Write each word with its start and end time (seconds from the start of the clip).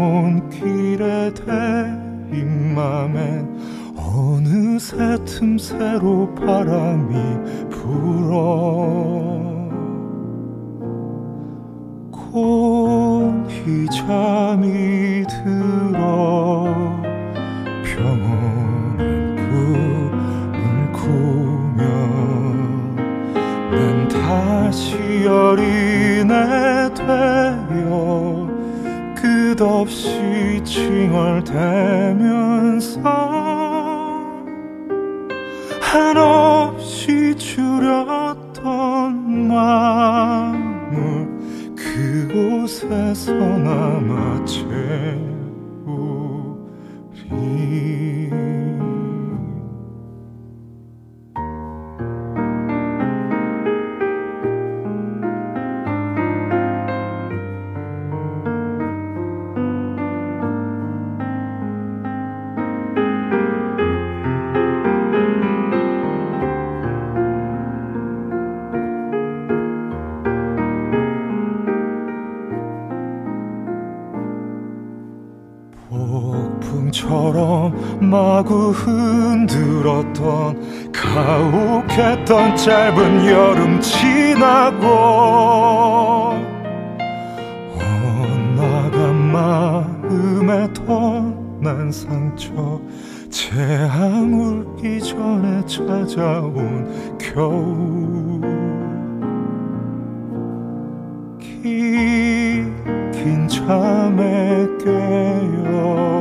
밀쳐낸 0.00 0.40
손길에 0.50 1.30
대인 1.34 2.74
맘엔 2.74 3.60
어느새 3.96 4.96
틈새로 5.26 6.34
바람이 6.34 7.68
불어. 7.68 9.50
곤히 12.10 13.86
잠이 13.90 15.24
들어 15.28 16.64
평온한 17.84 19.36
꿈을 19.50 20.92
꾸며 20.92 21.78
난 23.70 24.08
다시 24.08 25.26
어린애 25.26 26.88
되어 26.94 27.39
끝없이 29.60 30.08
칭얼대면서 30.64 31.50
한없이 35.82 37.34
줄였던 37.36 38.62
마음을 39.48 41.28
그곳에서 41.76 43.34
남아 43.34 44.46
채우리 44.46 44.70
마구 78.50 78.72
흔들었던 78.72 80.22
가혹했던 80.90 82.56
짧은 82.56 83.26
여름 83.26 83.80
지나고 83.80 84.86
엇나간 87.78 89.14
마음에 89.30 90.66
턴난 90.72 91.92
상처 91.92 92.80
재앙 93.30 94.34
울기 94.34 94.98
전에 94.98 95.64
찾아온 95.66 97.18
겨울. 97.18 98.40
긴 101.62 103.46
잠에 103.46 104.66
깨어 104.82 106.19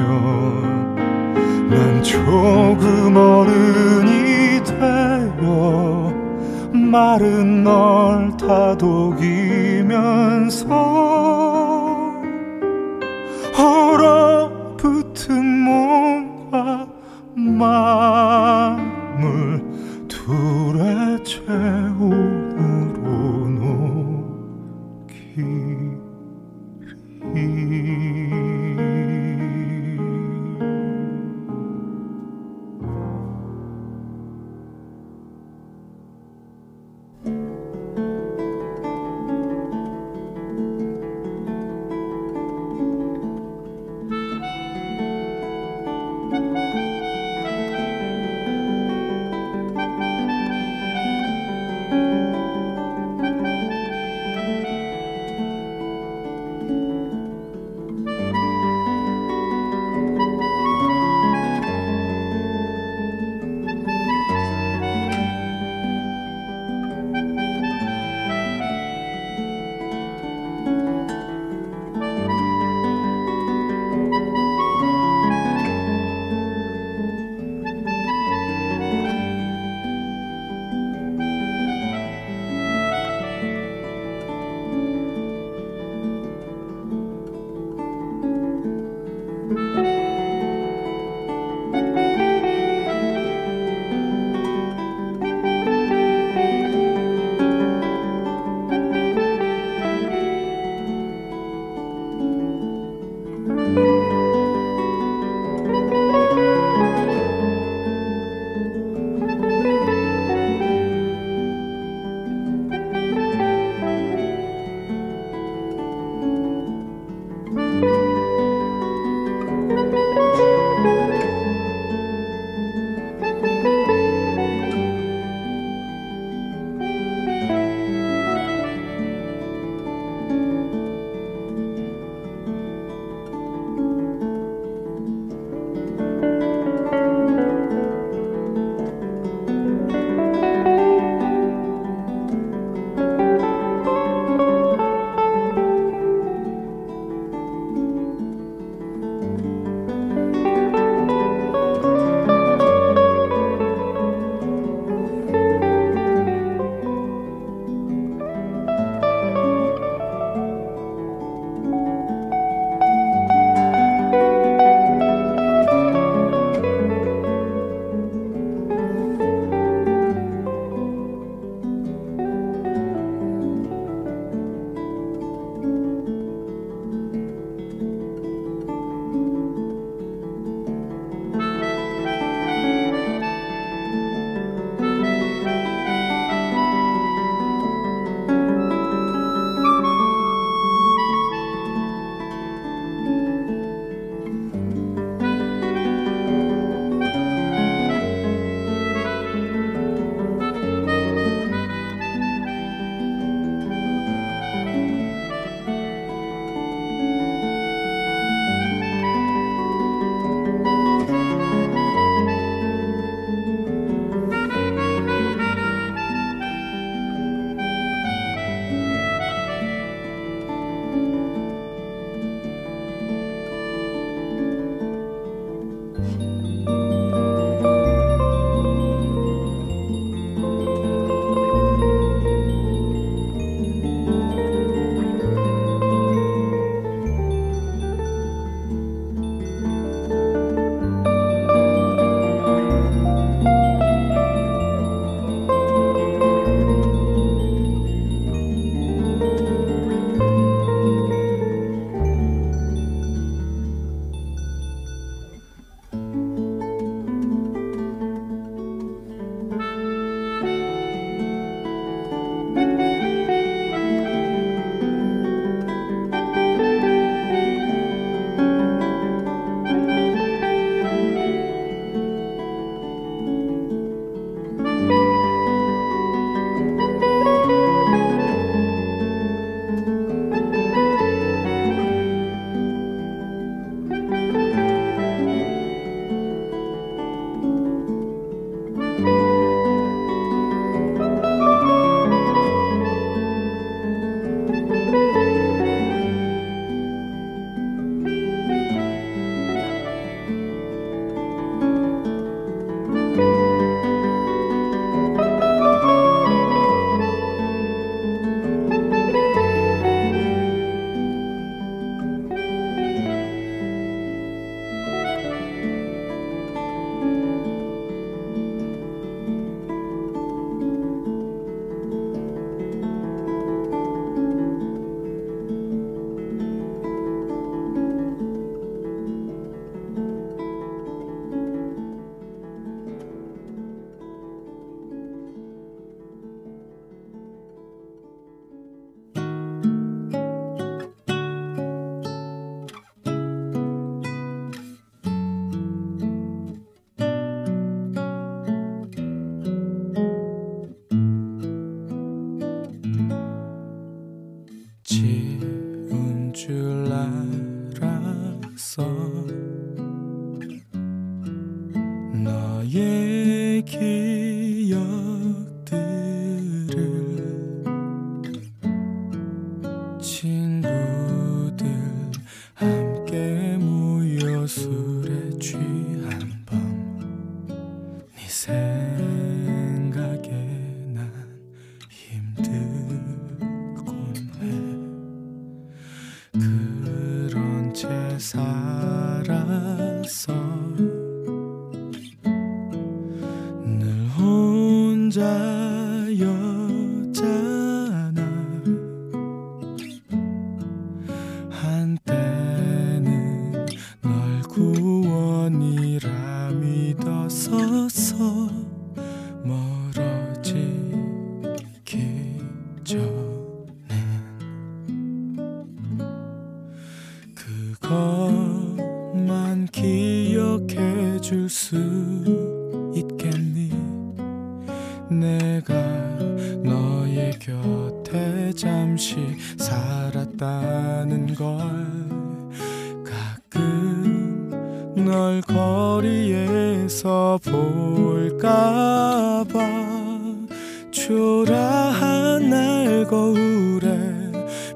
오면 0.00 1.68
난 1.70 2.02
조금 2.02 3.16
어른이 3.16 4.62
되어 4.64 6.12
마른 6.72 7.62
널 7.64 8.36
다독이면서 8.36 9.60
얼어붙은 13.58 15.44
몸과 15.44 16.86
마음을 17.34 18.50
둘의 20.08 21.22
체 21.24 21.40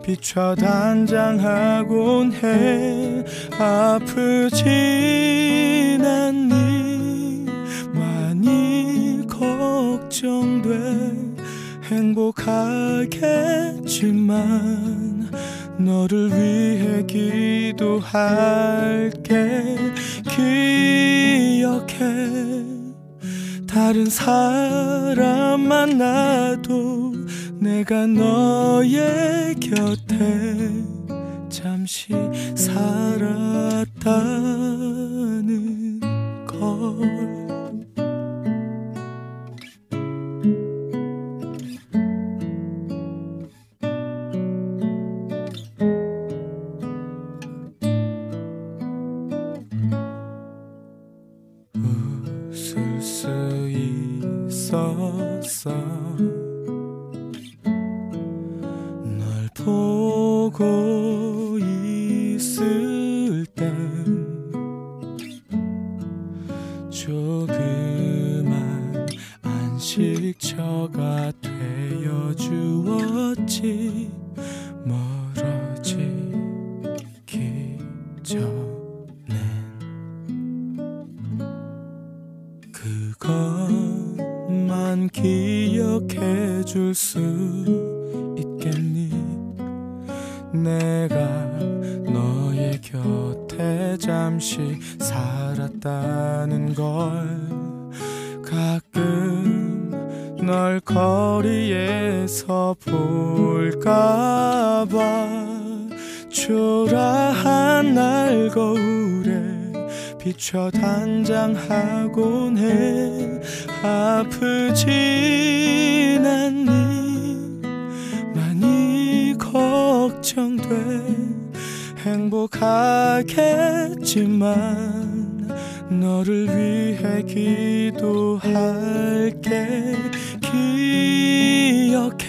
비춰 0.04 0.54
단장하곤 0.54 2.32
해. 2.34 3.24
아프진 3.58 4.66
않니 6.04 7.46
많이 7.94 9.26
걱정돼. 9.26 10.68
행복하겠지만 11.84 12.44
너를 15.78 16.28
위해 16.28 17.02
기도할게. 17.06 18.04
기억해. 21.48 21.94
다른 23.66 24.04
사람 24.06 25.60
만나도 25.62 27.13
내가 27.64 28.06
너의 28.06 29.54
곁에 29.54 30.68
잠시 31.48 32.12
살았다는 32.54 33.20
걸. 36.46 37.24
웃을 52.52 53.00
수 53.00 53.26
있었어 54.50 55.72
널 59.64 59.72
보고 60.50 61.58
있을 62.34 63.46
땐 63.54 63.70
조그만 66.90 67.46
안식처가 69.42 71.32
되어 71.40 72.34
주었지. 72.34 74.10
멀어지 74.84 75.96
기 77.24 77.78
전엔 78.22 78.46
그것만 82.70 85.08
기억해 85.08 86.62
줄 86.64 86.94
수 86.94 87.18
있겠니 88.38 88.93
내가 90.54 91.26
너의 92.10 92.80
곁에 92.80 93.96
잠시 93.98 94.78
살았다는 95.00 96.74
걸 96.74 97.54
가끔 98.42 99.90
널 100.40 100.78
거리에서 100.80 102.76
볼까봐. 102.84 104.14
초라한 106.28 107.94
날 107.94 108.48
거울에 108.50 109.40
비춰 110.18 110.70
단장하곤 110.70 112.58
해. 112.58 113.40
아프진 113.82 114.86
않니 116.26 116.83
행복하겠지만 122.04 123.24
너를 125.88 126.46
위해 126.48 127.22
기도할게. 127.22 128.44
기억해. 131.88 132.24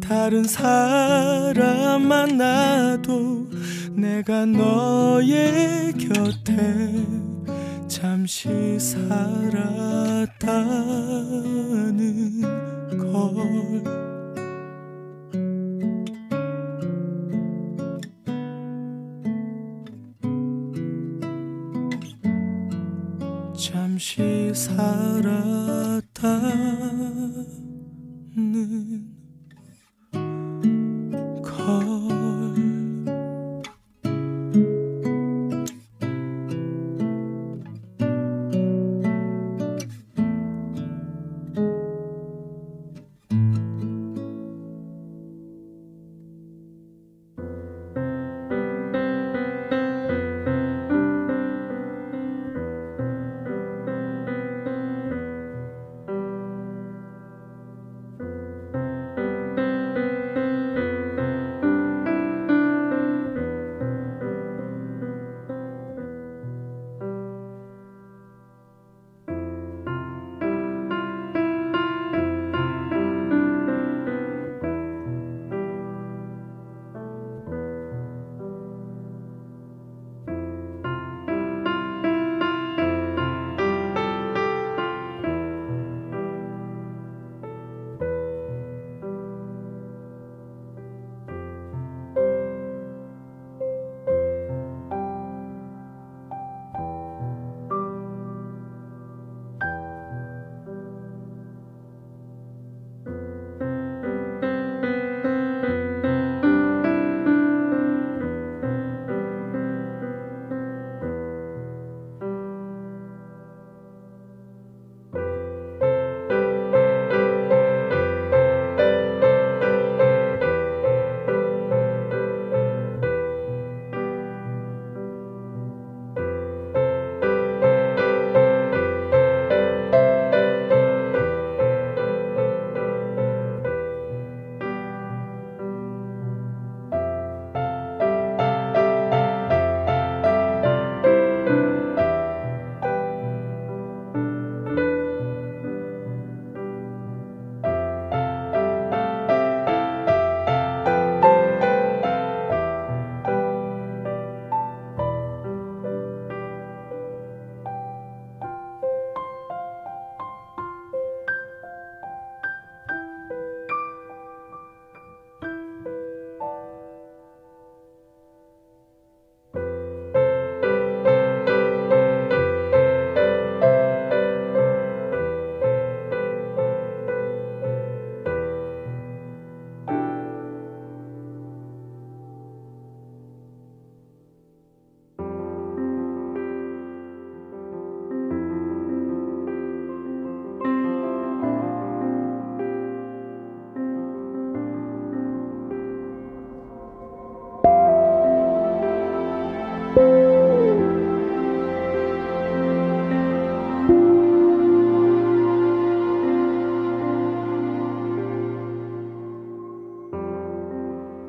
다른 0.00 0.42
사람 0.44 2.02
만나도 2.02 3.46
내가 3.92 4.44
너의 4.44 5.92
곁에 5.92 7.06
잠시 7.86 8.78
살았다는 8.78 9.60
걸 12.98 14.15
잠시 23.96 24.52
살았다는 24.52 26.02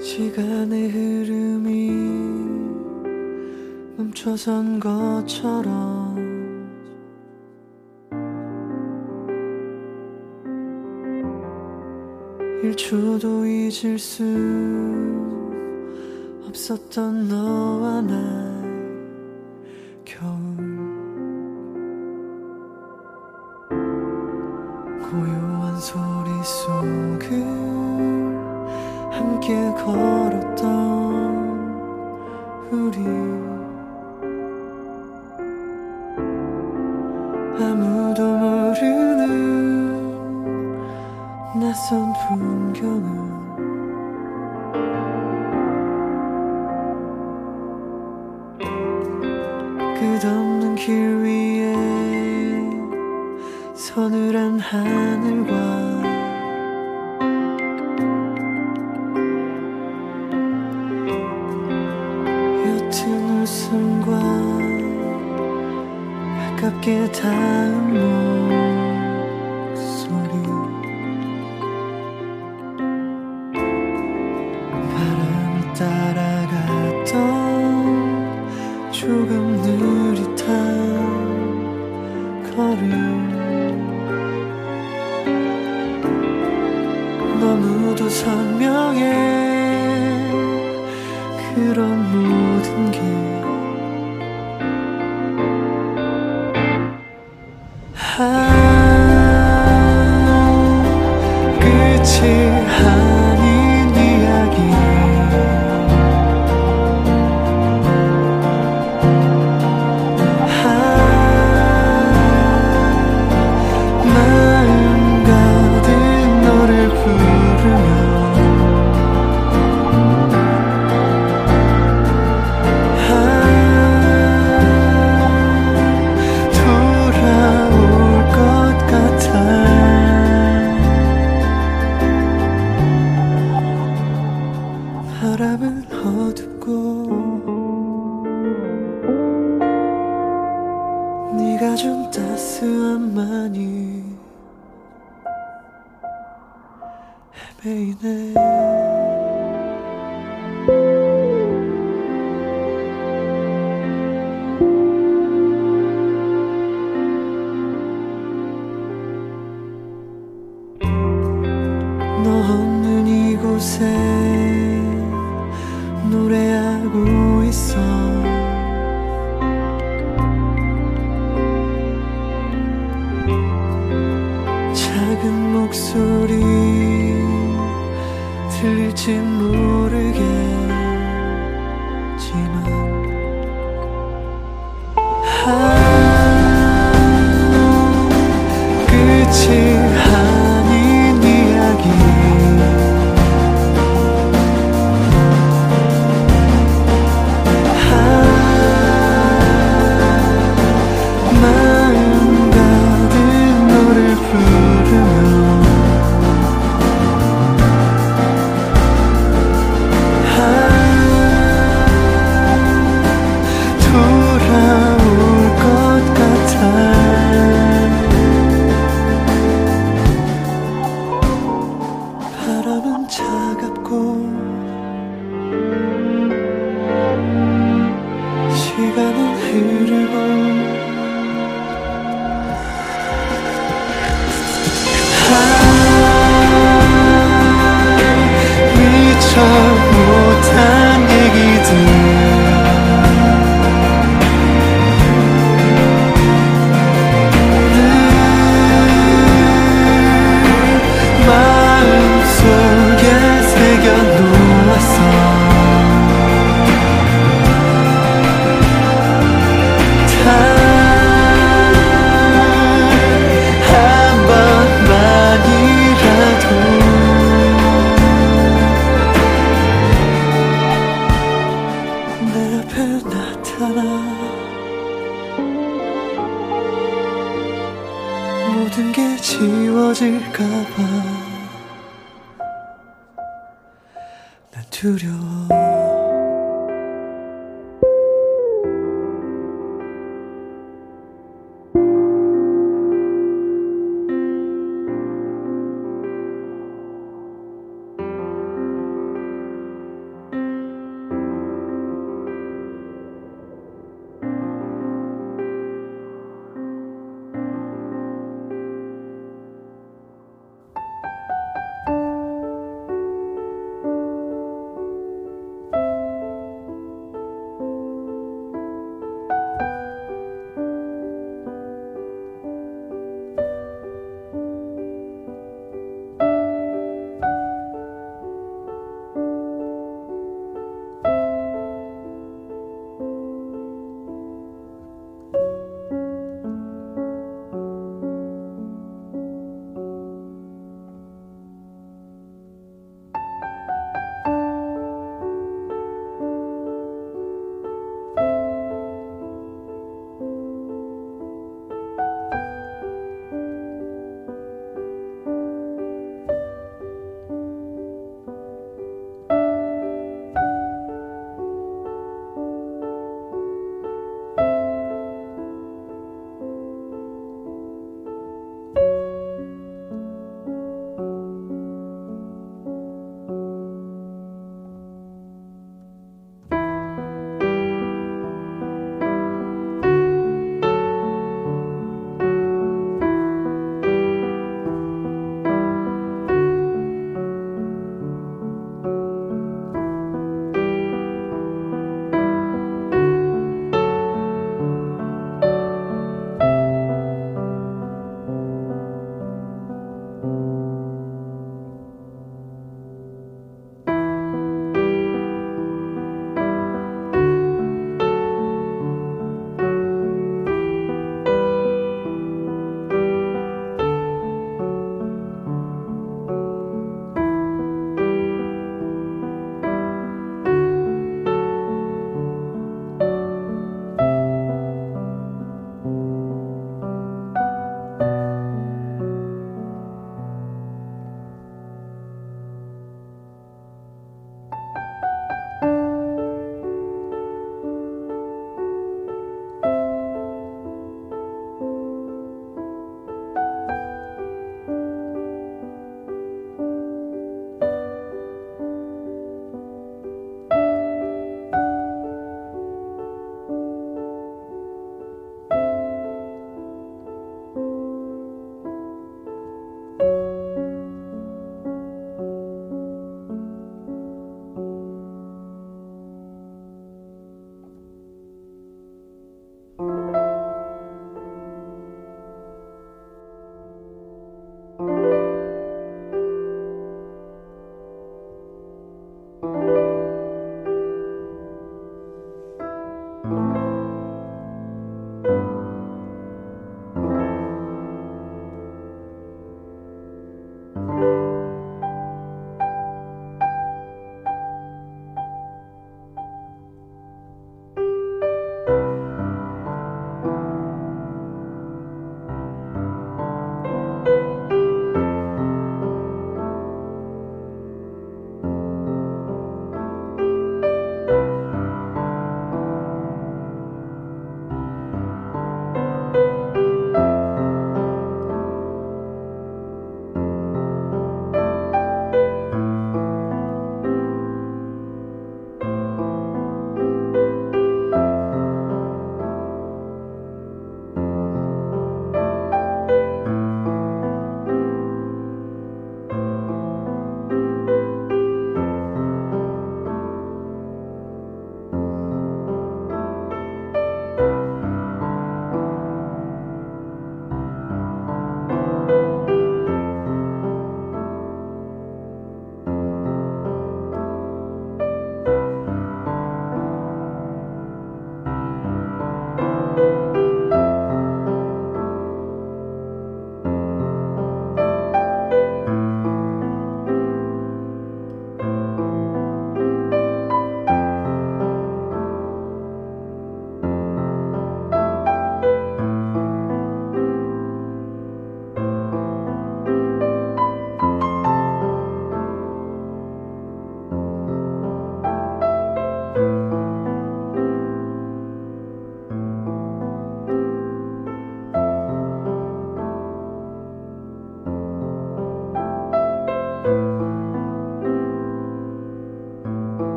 시간의 0.00 0.88
흐름이 0.90 1.90
멈춰선 3.96 4.78
것처럼 4.78 6.16
일초도 12.62 13.46
잊을 13.46 13.98
수 13.98 14.22
없었던 16.46 17.28
너와 17.28 18.02
나. 18.02 18.49